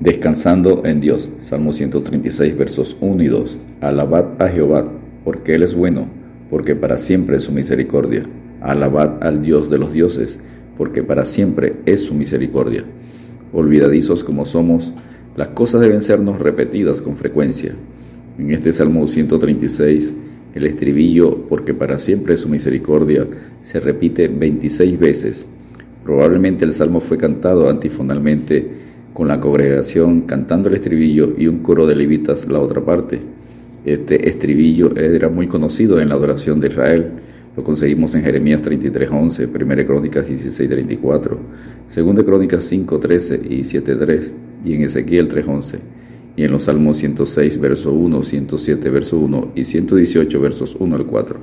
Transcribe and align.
Descansando 0.00 0.82
en 0.84 1.00
Dios. 1.00 1.28
Salmo 1.38 1.72
136 1.72 2.56
versos 2.56 2.96
1 3.00 3.20
y 3.20 3.26
2. 3.26 3.58
Alabad 3.80 4.40
a 4.40 4.48
Jehová, 4.48 4.86
porque 5.24 5.54
Él 5.54 5.64
es 5.64 5.74
bueno, 5.74 6.06
porque 6.48 6.76
para 6.76 6.98
siempre 6.98 7.38
es 7.38 7.42
su 7.42 7.52
misericordia. 7.52 8.22
Alabad 8.60 9.20
al 9.24 9.42
Dios 9.42 9.68
de 9.68 9.78
los 9.78 9.92
dioses, 9.92 10.38
porque 10.76 11.02
para 11.02 11.24
siempre 11.24 11.74
es 11.84 12.02
su 12.02 12.14
misericordia. 12.14 12.84
Olvidadizos 13.52 14.22
como 14.22 14.44
somos, 14.44 14.94
las 15.36 15.48
cosas 15.48 15.80
deben 15.80 16.00
sernos 16.02 16.38
repetidas 16.38 17.02
con 17.02 17.16
frecuencia. 17.16 17.72
En 18.38 18.52
este 18.52 18.72
Salmo 18.72 19.08
136, 19.08 20.14
el 20.54 20.64
estribillo, 20.64 21.38
porque 21.48 21.74
para 21.74 21.98
siempre 21.98 22.34
es 22.34 22.40
su 22.40 22.48
misericordia, 22.48 23.26
se 23.62 23.80
repite 23.80 24.28
26 24.28 24.96
veces. 24.96 25.46
Probablemente 26.04 26.64
el 26.64 26.72
salmo 26.72 27.00
fue 27.00 27.18
cantado 27.18 27.68
antifonalmente 27.68 28.87
con 29.18 29.26
la 29.26 29.40
congregación 29.40 30.20
cantando 30.20 30.68
el 30.68 30.76
estribillo 30.76 31.34
y 31.36 31.48
un 31.48 31.58
coro 31.58 31.88
de 31.88 31.96
levitas 31.96 32.46
la 32.48 32.60
otra 32.60 32.80
parte. 32.80 33.18
Este 33.84 34.28
estribillo 34.28 34.94
era 34.96 35.28
muy 35.28 35.48
conocido 35.48 35.98
en 35.98 36.10
la 36.10 36.14
adoración 36.14 36.60
de 36.60 36.68
Israel. 36.68 37.10
Lo 37.56 37.64
conseguimos 37.64 38.14
en 38.14 38.22
Jeremías 38.22 38.62
33:11, 38.62 39.48
1 39.52 39.86
Crónicas 39.88 40.30
16:34, 40.30 41.36
2 41.96 42.24
Crónicas 42.24 42.70
5:13 42.70 43.40
y 43.50 43.64
7:3 43.64 44.32
y 44.64 44.74
en 44.74 44.82
Ezequiel 44.82 45.26
3:11 45.26 45.80
y 46.36 46.44
en 46.44 46.52
los 46.52 46.62
Salmos 46.62 46.98
106 46.98 47.58
verso 47.58 47.92
1, 47.92 48.22
107 48.22 48.88
verso 48.88 49.18
1 49.18 49.48
y 49.56 49.64
118 49.64 50.40
versos 50.40 50.76
1 50.78 50.94
al 50.94 51.06
4. 51.06 51.40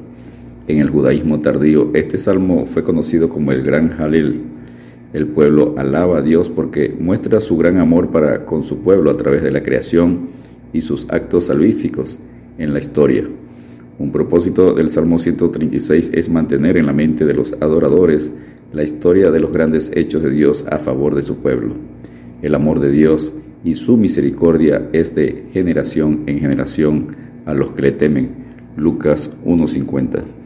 En 0.69 0.79
el 0.79 0.89
judaísmo 0.89 1.41
tardío, 1.41 1.91
este 1.93 2.19
salmo 2.19 2.67
fue 2.67 2.85
conocido 2.85 3.27
como 3.27 3.51
el 3.51 3.63
Gran 3.63 3.91
Halil 3.99 4.55
el 5.15 5.27
pueblo 5.27 5.75
alaba 5.77 6.17
a 6.17 6.21
Dios 6.21 6.49
porque 6.49 6.93
muestra 6.99 7.39
su 7.39 7.55
gran 7.55 7.77
amor 7.77 8.09
para 8.09 8.43
con 8.43 8.63
su 8.63 8.79
pueblo 8.79 9.09
a 9.09 9.15
través 9.15 9.43
de 9.43 9.51
la 9.51 9.63
creación 9.63 10.27
y 10.73 10.81
sus 10.81 11.07
actos 11.09 11.45
salvíficos 11.45 12.19
en 12.57 12.73
la 12.73 12.79
historia. 12.79 13.23
Un 13.97 14.11
propósito 14.11 14.73
del 14.73 14.91
Salmo 14.91 15.17
136 15.17 16.11
es 16.13 16.27
mantener 16.27 16.75
en 16.75 16.85
la 16.85 16.91
mente 16.91 17.25
de 17.25 17.33
los 17.33 17.53
adoradores 17.61 18.29
la 18.73 18.83
historia 18.83 19.31
de 19.31 19.39
los 19.39 19.53
grandes 19.53 19.89
hechos 19.95 20.21
de 20.21 20.31
Dios 20.31 20.65
a 20.69 20.79
favor 20.79 21.15
de 21.15 21.23
su 21.23 21.37
pueblo. 21.37 21.75
El 22.41 22.53
amor 22.53 22.81
de 22.81 22.91
Dios 22.91 23.31
y 23.63 23.75
su 23.75 23.95
misericordia 23.95 24.89
es 24.91 25.15
de 25.15 25.45
generación 25.53 26.23
en 26.25 26.39
generación 26.39 27.07
a 27.45 27.53
los 27.53 27.71
que 27.71 27.83
le 27.83 27.91
temen. 27.93 28.31
Lucas 28.75 29.31
1.50 29.45 30.44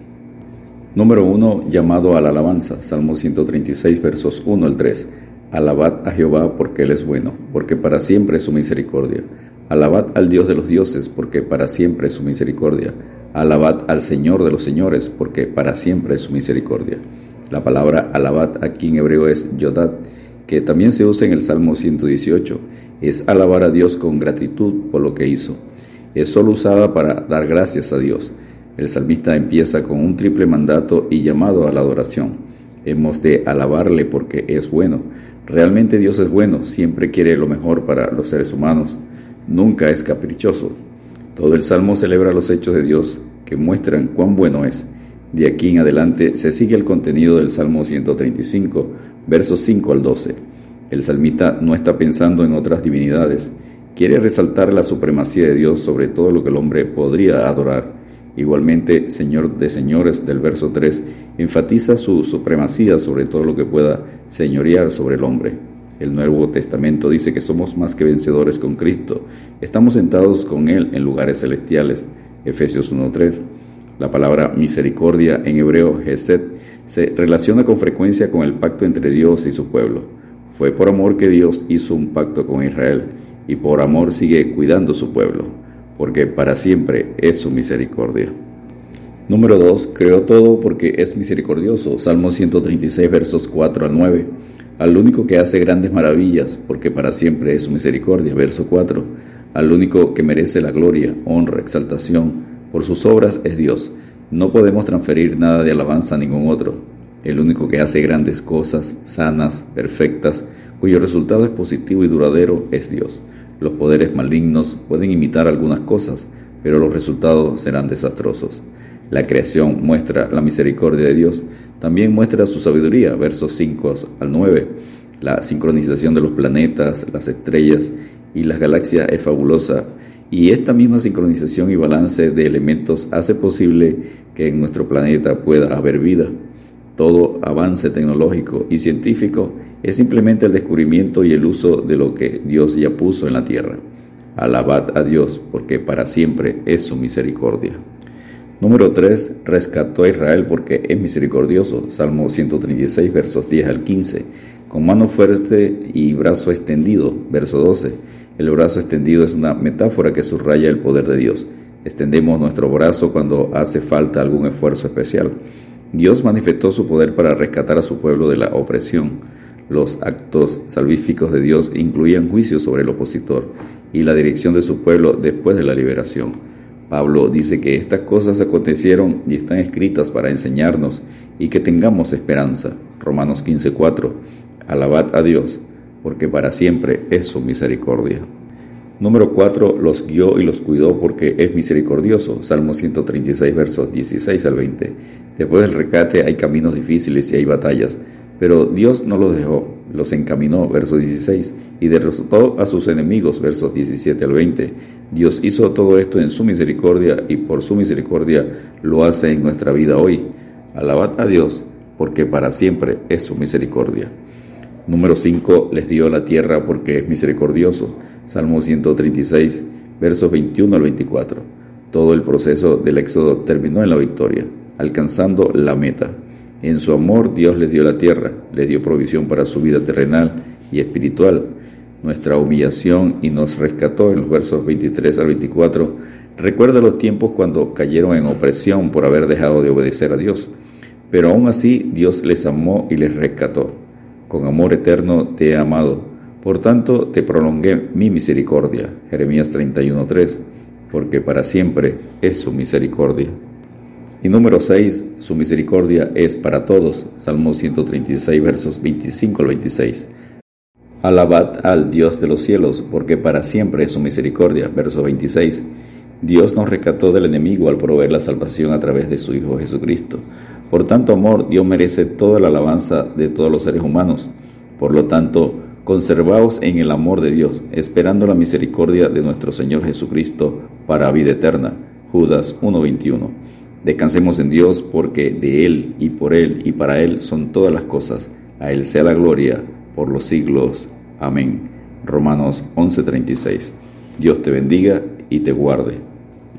Número 0.95 1.23
1. 1.23 1.66
Llamado 1.70 2.18
a 2.18 2.22
la 2.22 2.30
alabanza. 2.30 2.82
Salmo 2.82 3.16
136, 3.16 4.02
versos 4.02 4.42
1 4.44 4.66
al 4.66 4.76
3. 4.76 5.08
Alabad 5.52 6.08
a 6.08 6.12
Jehová 6.12 6.58
porque 6.58 6.82
Él 6.82 6.92
es 6.92 7.06
bueno, 7.06 7.34
porque 7.54 7.76
para 7.76 8.00
siempre 8.00 8.38
es 8.38 8.44
su 8.44 8.52
misericordia. 8.52 9.23
Alabad 9.70 10.08
al 10.16 10.30
Dios 10.30 10.48
de 10.48 10.56
los 10.56 10.67
dioses, 10.67 11.08
porque 11.08 11.44
para 11.44 11.67
siempre 11.67 12.08
es 12.08 12.14
su 12.14 12.23
misericordia. 12.23 12.95
Alabad 13.34 13.84
al 13.88 14.02
Señor 14.02 14.44
de 14.44 14.50
los 14.50 14.64
señores, 14.64 15.10
porque 15.10 15.45
para 15.45 15.76
siempre 15.76 16.16
es 16.16 16.22
su 16.22 16.32
misericordia. 16.32 16.98
La 17.52 17.64
palabra 17.64 18.10
alabad 18.14 18.64
aquí 18.64 18.88
en 18.88 18.98
hebreo 18.98 19.28
es 19.28 19.45
yodad, 19.58 19.92
que 20.48 20.60
también 20.60 20.92
se 20.92 21.06
usa 21.06 21.28
en 21.28 21.34
el 21.34 21.44
Salmo 21.44 21.76
118. 21.76 22.60
Es 23.02 23.28
alabar 23.28 23.64
a 23.64 23.70
Dios 23.70 23.95
con 23.95 24.17
gratitud 24.17 24.90
por 24.92 25.02
lo 25.02 25.14
que 25.14 25.28
hizo. 25.28 25.56
Es 26.16 26.30
solo 26.30 26.52
usada 26.52 26.95
para 26.95 27.22
dar 27.30 27.45
gracias 27.45 27.94
a 27.94 28.00
Dios. 28.00 28.34
El 28.80 28.88
salmista 28.88 29.35
empieza 29.35 29.83
con 29.83 29.99
un 29.99 30.16
triple 30.16 30.45
mandato 30.45 31.08
y 31.09 31.22
llamado 31.22 31.67
a 31.67 31.72
la 31.73 31.81
adoración. 31.81 32.38
Hemos 32.86 33.21
de 33.21 33.44
alabarle 33.45 34.05
porque 34.05 34.45
es 34.47 34.71
bueno. 34.71 35.02
Realmente 35.45 35.97
Dios 35.97 36.17
es 36.17 36.30
bueno, 36.30 36.63
siempre 36.63 37.11
quiere 37.11 37.36
lo 37.36 37.45
mejor 37.45 37.83
para 37.83 38.09
los 38.09 38.30
seres 38.30 38.53
humanos, 38.53 38.97
nunca 39.49 39.89
es 39.89 40.02
caprichoso. 40.02 40.71
Todo 41.36 41.55
el 41.55 41.63
salmo 41.63 41.97
celebra 41.97 42.31
los 42.31 42.49
hechos 42.49 42.73
de 42.73 42.83
Dios 42.83 43.19
que 43.44 43.58
muestran 43.58 44.11
cuán 44.16 44.38
bueno 44.38 44.63
es. 44.63 44.86
De 45.33 45.45
aquí 45.45 45.71
en 45.71 45.80
adelante 45.80 46.37
se 46.37 46.54
sigue 46.54 46.77
el 46.77 46.86
contenido 46.86 47.36
del 47.36 47.52
Salmo 47.52 47.83
135, 47.83 48.87
versos 49.27 49.59
5 49.59 49.92
al 49.92 50.02
12. 50.02 50.36
El 50.89 51.04
salmista 51.04 51.59
no 51.61 51.75
está 51.75 51.98
pensando 51.98 52.45
en 52.45 52.54
otras 52.54 52.81
divinidades, 52.81 53.52
quiere 53.93 54.20
resaltar 54.20 54.73
la 54.73 54.83
supremacía 54.83 55.49
de 55.49 55.55
Dios 55.55 55.81
sobre 55.81 56.08
todo 56.08 56.31
lo 56.31 56.43
que 56.43 56.49
el 56.49 56.55
hombre 56.55 56.86
podría 56.86 57.45
adorar. 57.49 57.98
Igualmente, 58.39 59.10
Señor 59.10 59.58
de 59.58 59.70
señores 59.70 60.26
del 60.26 60.39
verso 60.39 60.70
3 60.70 61.04
enfatiza 61.38 61.98
su 61.98 62.23
supremacía 62.23 62.98
sobre 62.98 63.26
todo 63.26 63.44
lo 63.44 63.54
que 63.54 63.66
pueda 63.66 64.05
señorear 64.30 64.92
sobre 64.92 65.16
el 65.16 65.26
hombre. 65.26 65.58
El 66.00 66.16
Nuevo 66.16 66.48
Testamento 66.48 67.10
dice 67.10 67.33
que 67.33 67.42
somos 67.42 67.76
más 67.76 67.95
que 67.95 68.05
vencedores 68.05 68.58
con 68.58 68.78
Cristo. 68.78 69.26
Estamos 69.60 69.95
sentados 69.95 70.45
con 70.45 70.70
Él 70.70 70.92
en 70.94 71.04
lugares 71.04 71.42
celestiales. 71.42 72.05
Efesios 72.45 72.94
1.3. 72.94 73.42
La 73.99 74.10
palabra 74.10 74.54
misericordia 74.55 75.42
en 75.44 75.58
hebreo 75.58 75.99
Gesed 76.02 76.39
se 76.86 77.08
relaciona 77.08 77.66
con 77.66 77.78
frecuencia 77.78 78.32
con 78.32 78.44
el 78.44 78.54
pacto 78.54 78.86
entre 78.86 79.10
Dios 79.10 79.45
y 79.48 79.52
su 79.52 79.66
pueblo. 79.66 80.04
Fue 80.58 80.72
por 80.72 80.88
amor 80.88 81.17
que 81.17 81.28
Dios 81.28 81.66
hizo 81.67 81.94
un 81.94 82.14
pacto 82.14 82.48
con 82.48 82.64
Israel 82.64 83.04
y 83.49 83.58
por 83.58 83.82
amor 83.82 84.14
sigue 84.14 84.54
cuidando 84.55 84.94
su 84.94 85.11
pueblo 85.11 85.68
porque 85.99 86.26
para 86.26 86.55
siempre 86.55 87.08
es 87.17 87.42
su 87.42 87.52
misericordia. 87.52 88.32
Número 89.27 89.60
2. 89.60 89.89
Creó 89.93 90.21
todo 90.21 90.61
porque 90.61 90.95
es 90.98 91.17
misericordioso. 91.17 91.99
Salmo 91.99 92.32
136, 92.32 93.11
versos 93.11 93.49
4 93.49 93.86
al 93.86 93.98
9. 93.98 94.26
Al 94.77 94.95
único 94.95 95.27
que 95.27 95.39
hace 95.39 95.60
grandes 95.60 95.92
maravillas, 95.92 96.58
porque 96.67 96.89
para 96.89 97.11
siempre 97.11 97.54
es 97.54 97.64
su 97.64 97.71
misericordia. 97.71 98.33
Verso 98.33 98.65
4. 98.67 99.04
Al 99.54 99.73
único 99.73 100.14
que 100.14 100.23
merece 100.23 100.61
la 100.61 100.71
gloria, 100.71 101.14
honra, 101.26 101.60
exaltación, 101.60 102.45
por 102.71 102.86
sus 102.86 103.05
obras 103.05 103.42
es 103.43 103.58
Dios. 103.58 103.92
No 104.31 104.54
podemos 104.54 104.86
transferir 104.86 105.37
nada 105.37 105.66
de 105.66 105.71
alabanza 105.71 106.16
a 106.16 106.17
ningún 106.17 106.48
otro. 106.48 106.76
El 107.26 107.42
único 107.42 107.67
que 107.67 107.81
hace 107.81 107.99
grandes 107.99 108.42
cosas, 108.42 108.95
sanas, 109.04 109.66
perfectas, 109.76 110.45
cuyo 110.80 110.98
resultado 110.98 111.43
es 111.43 111.52
positivo 111.52 112.05
y 112.05 112.08
duradero, 112.08 112.64
es 112.71 112.89
Dios. 112.89 113.21
Los 113.59 113.73
poderes 113.73 114.15
malignos 114.15 114.77
pueden 114.87 115.11
imitar 115.11 115.47
algunas 115.47 115.81
cosas, 115.81 116.25
pero 116.64 116.80
los 116.80 116.93
resultados 116.93 117.61
serán 117.61 117.87
desastrosos. 117.87 118.61
La 119.09 119.23
creación 119.23 119.83
muestra 119.86 120.30
la 120.31 120.42
misericordia 120.42 121.08
de 121.08 121.15
Dios, 121.15 121.43
también 121.80 122.14
muestra 122.14 122.45
su 122.45 122.59
sabiduría, 122.59 123.15
versos 123.15 123.53
5 123.53 123.95
al 124.19 124.31
9. 124.31 124.67
La 125.21 125.42
sincronización 125.42 126.14
de 126.14 126.21
los 126.21 126.31
planetas, 126.31 127.05
las 127.11 127.27
estrellas 127.27 127.92
y 128.33 128.44
las 128.44 128.59
galaxias 128.59 129.07
es 129.09 129.21
fabulosa 129.21 129.86
y 130.31 130.51
esta 130.51 130.74
misma 130.74 131.00
sincronización 131.00 131.71
y 131.71 131.75
balance 131.75 132.30
de 132.31 132.45
elementos 132.45 133.07
hace 133.12 133.33
posible 133.33 133.95
que 134.36 134.48
en 134.48 134.59
nuestro 134.59 134.88
planeta 134.88 135.39
pueda 135.39 135.75
haber 135.75 136.00
vida. 136.00 136.27
Todo 137.00 137.39
avance 137.44 137.89
tecnológico 137.92 138.65
y 138.69 138.77
científico 138.77 139.54
es 139.83 139.95
simplemente 139.95 140.48
el 140.48 140.51
descubrimiento 140.51 141.24
y 141.24 141.31
el 141.31 141.45
uso 141.45 141.77
de 141.77 141.95
lo 141.95 142.13
que 142.13 142.42
Dios 142.44 142.75
ya 142.75 142.89
puso 142.89 143.25
en 143.25 143.31
la 143.31 143.45
tierra. 143.45 143.77
Alabad 144.36 144.98
a 144.98 145.06
Dios, 145.06 145.39
porque 145.50 145.80
para 145.80 146.06
siempre 146.06 146.57
es 146.65 146.81
su 146.81 146.98
misericordia. 146.98 147.71
Número 148.60 148.92
3. 148.92 149.31
Rescató 149.45 150.04
a 150.04 150.10
Israel 150.10 150.45
porque 150.45 150.83
es 150.89 151.00
misericordioso. 151.00 151.89
Salmo 151.89 152.30
136, 152.30 153.13
versos 153.13 153.50
10 153.50 153.69
al 153.69 153.86
15. 153.86 154.25
Con 154.68 154.86
mano 154.86 155.07
fuerte 155.07 155.80
y 155.94 156.13
brazo 156.16 156.51
extendido. 156.51 157.16
Verso 157.31 157.60
12. 157.60 157.94
El 158.39 158.51
brazo 158.51 158.81
extendido 158.81 159.24
es 159.24 159.36
una 159.36 159.54
metáfora 159.54 160.12
que 160.12 160.21
subraya 160.21 160.68
el 160.68 160.80
poder 160.80 161.07
de 161.07 161.16
Dios. 161.16 161.48
Extendemos 161.86 162.42
nuestro 162.42 162.68
brazo 162.68 163.13
cuando 163.13 163.51
hace 163.54 163.80
falta 163.80 164.19
algún 164.19 164.48
esfuerzo 164.48 164.88
especial. 164.88 165.31
Dios 165.92 166.24
manifestó 166.24 166.72
su 166.72 166.86
poder 166.86 167.16
para 167.16 167.33
rescatar 167.33 167.80
a 167.80 167.81
su 167.81 167.98
pueblo 167.98 168.30
de 168.30 168.38
la 168.38 168.48
opresión. 168.48 169.13
Los 169.69 169.98
actos 170.01 170.62
salvíficos 170.68 171.31
de 171.31 171.42
Dios 171.42 171.72
incluían 171.74 172.30
juicio 172.30 172.60
sobre 172.60 172.83
el 172.83 172.89
opositor 172.89 173.48
y 173.92 174.04
la 174.04 174.13
dirección 174.13 174.54
de 174.54 174.62
su 174.62 174.84
pueblo 174.84 175.13
después 175.13 175.56
de 175.56 175.63
la 175.63 175.74
liberación. 175.74 176.34
Pablo 176.90 177.30
dice 177.30 177.60
que 177.60 177.75
estas 177.75 178.02
cosas 178.02 178.40
acontecieron 178.40 179.22
y 179.28 179.36
están 179.36 179.58
escritas 179.58 180.12
para 180.12 180.30
enseñarnos 180.30 181.02
y 181.40 181.50
que 181.50 181.60
tengamos 181.60 182.13
esperanza. 182.13 182.75
Romanos 183.00 183.44
15:4. 183.44 184.12
Alabad 184.68 185.16
a 185.16 185.24
Dios, 185.24 185.60
porque 186.04 186.28
para 186.28 186.52
siempre 186.52 187.02
es 187.10 187.28
su 187.28 187.42
misericordia. 187.42 188.22
Número 189.00 189.31
4. 189.31 189.78
Los 189.80 190.06
guió 190.06 190.40
y 190.40 190.44
los 190.44 190.60
cuidó 190.60 191.00
porque 191.00 191.36
es 191.38 191.56
misericordioso. 191.56 192.44
Salmo 192.44 192.74
136, 192.74 193.56
versos 193.56 193.92
16 193.94 194.46
al 194.46 194.56
20. 194.56 194.94
Después 195.38 195.62
del 195.62 195.74
recate 195.74 196.24
hay 196.25 196.36
caminos 196.36 196.75
difíciles 196.75 197.31
y 197.31 197.38
hay 197.38 197.46
batallas, 197.46 197.98
pero 198.40 198.66
Dios 198.66 199.06
no 199.06 199.18
los 199.18 199.36
dejó, 199.36 199.74
los 199.94 200.12
encaminó, 200.12 200.68
verso 200.68 200.98
16, 200.98 201.54
y 201.80 201.88
derrotó 201.88 202.60
a 202.60 202.66
sus 202.66 202.90
enemigos, 202.90 203.40
versos 203.40 203.74
17 203.74 204.22
al 204.25 204.34
20. 204.34 204.74
Dios 205.13 205.40
hizo 205.44 205.72
todo 205.72 205.98
esto 205.98 206.19
en 206.19 206.30
su 206.30 206.44
misericordia 206.44 207.24
y 207.30 207.38
por 207.38 207.62
su 207.63 207.75
misericordia 207.75 208.46
lo 208.81 209.06
hace 209.06 209.31
en 209.31 209.44
nuestra 209.44 209.72
vida 209.72 209.98
hoy. 209.98 210.24
Alabad 210.75 211.19
a 211.22 211.25
Dios, 211.25 211.63
porque 211.98 212.25
para 212.25 212.51
siempre 212.51 212.98
es 213.07 213.24
su 213.24 213.36
misericordia. 213.36 214.10
Número 214.89 215.15
5. 215.15 215.69
Les 215.71 215.88
dio 215.88 216.09
la 216.09 216.25
tierra 216.25 216.65
porque 216.65 216.97
es 216.97 217.07
misericordioso. 217.07 217.95
Salmo 218.25 218.59
136, 218.59 219.63
versos 220.01 220.31
21 220.31 220.75
al 220.75 220.81
24. 220.81 221.44
Todo 221.91 222.15
el 222.15 222.24
proceso 222.24 222.77
del 222.77 222.97
éxodo 222.97 223.38
terminó 223.38 223.83
en 223.83 223.91
la 223.91 223.97
victoria, 223.97 224.47
alcanzando 224.80 225.51
la 225.53 225.75
meta. 225.75 226.09
En 226.63 226.80
su 226.80 226.91
amor 226.91 227.36
Dios 227.36 227.56
les 227.56 227.69
dio 227.69 227.83
la 227.83 228.00
tierra, 228.00 228.31
les 228.51 228.68
dio 228.68 228.81
provisión 228.81 229.27
para 229.27 229.45
su 229.45 229.62
vida 229.62 229.80
terrenal 229.80 230.41
y 230.71 230.80
espiritual, 230.80 231.45
nuestra 232.01 232.38
humillación 232.38 233.18
y 233.21 233.30
nos 233.30 233.59
rescató 233.59 234.12
en 234.12 234.21
los 234.21 234.30
versos 234.30 234.65
23 234.65 235.19
al 235.19 235.27
24. 235.27 235.95
Recuerda 236.36 236.81
los 236.81 236.97
tiempos 236.97 237.33
cuando 237.33 237.75
cayeron 237.75 238.18
en 238.18 238.25
opresión 238.25 238.89
por 238.89 239.06
haber 239.06 239.27
dejado 239.27 239.62
de 239.62 239.69
obedecer 239.69 240.13
a 240.13 240.18
Dios. 240.18 240.50
Pero 241.12 241.30
aún 241.30 241.47
así 241.47 241.91
Dios 241.94 242.25
les 242.25 242.47
amó 242.47 242.88
y 242.89 242.95
les 242.95 243.15
rescató. 243.15 243.88
Con 244.30 244.46
amor 244.46 244.74
eterno 244.74 245.30
te 245.30 245.50
he 245.50 245.58
amado. 245.58 246.04
Por 246.44 246.60
tanto 246.60 247.08
te 247.08 247.24
prolongué 247.24 247.90
mi 247.96 248.12
misericordia. 248.12 248.94
Jeremías 249.10 249.52
31.3. 249.52 250.38
Porque 250.92 251.20
para 251.20 251.44
siempre 251.44 251.96
es 252.22 252.40
su 252.40 252.52
misericordia. 252.52 253.31
Y 254.22 254.30
número 254.30 254.60
6, 254.60 255.04
su 255.18 255.34
misericordia 255.34 256.12
es 256.14 256.36
para 256.36 256.66
todos. 256.66 257.08
Salmo 257.18 257.56
136, 257.56 258.44
versos 258.44 258.80
25 258.80 259.42
al 259.42 259.48
26. 259.48 260.08
Alabad 261.02 261.66
al 261.66 261.90
Dios 261.90 262.22
de 262.22 262.28
los 262.28 262.44
cielos, 262.44 262.84
porque 262.84 263.18
para 263.18 263.42
siempre 263.42 263.86
es 263.86 263.94
su 263.94 264.00
misericordia. 264.00 264.68
Verso 264.68 265.02
26. 265.02 265.64
Dios 266.22 266.54
nos 266.54 266.70
rescató 266.70 267.12
del 267.12 267.25
enemigo 267.25 267.68
al 267.68 267.78
proveer 267.78 268.12
la 268.12 268.20
salvación 268.20 268.74
a 268.74 268.80
través 268.80 269.10
de 269.10 269.18
su 269.18 269.34
Hijo 269.34 269.58
Jesucristo. 269.58 270.20
Por 270.69 270.86
tanto 270.86 271.13
amor, 271.13 271.50
Dios 271.50 271.66
merece 271.66 272.06
toda 272.06 272.39
la 272.39 272.48
alabanza 272.48 273.04
de 273.04 273.27
todos 273.30 273.51
los 273.51 273.63
seres 273.63 273.81
humanos. 273.81 274.30
Por 274.77 274.94
lo 274.94 275.06
tanto, 275.06 275.56
conservaos 275.83 276.60
en 276.62 276.77
el 276.77 276.92
amor 276.92 277.21
de 277.21 277.31
Dios, 277.31 277.63
esperando 277.71 278.27
la 278.27 278.36
misericordia 278.36 279.10
de 279.10 279.21
nuestro 279.21 279.51
Señor 279.51 279.83
Jesucristo 279.83 280.62
para 280.86 281.12
vida 281.12 281.31
eterna. 281.31 281.74
Judas 282.12 282.56
1.21. 282.62 283.30
Descansemos 283.83 284.38
en 284.39 284.50
Dios 284.50 284.81
porque 284.81 285.31
de 285.31 285.66
Él 285.66 285.95
y 286.00 286.10
por 286.10 286.33
Él 286.33 286.62
y 286.66 286.72
para 286.72 287.00
Él 287.00 287.22
son 287.22 287.51
todas 287.51 287.74
las 287.74 287.86
cosas. 287.86 288.30
A 288.60 288.72
Él 288.72 288.86
sea 288.86 289.04
la 289.04 289.13
gloria 289.13 289.63
por 289.95 290.10
los 290.10 290.25
siglos. 290.25 290.89
Amén. 291.19 291.62
Romanos 292.06 292.63
11:36. 292.75 293.72
Dios 294.19 294.42
te 294.42 294.51
bendiga 294.51 295.01
y 295.30 295.39
te 295.39 295.51
guarde. 295.51 296.09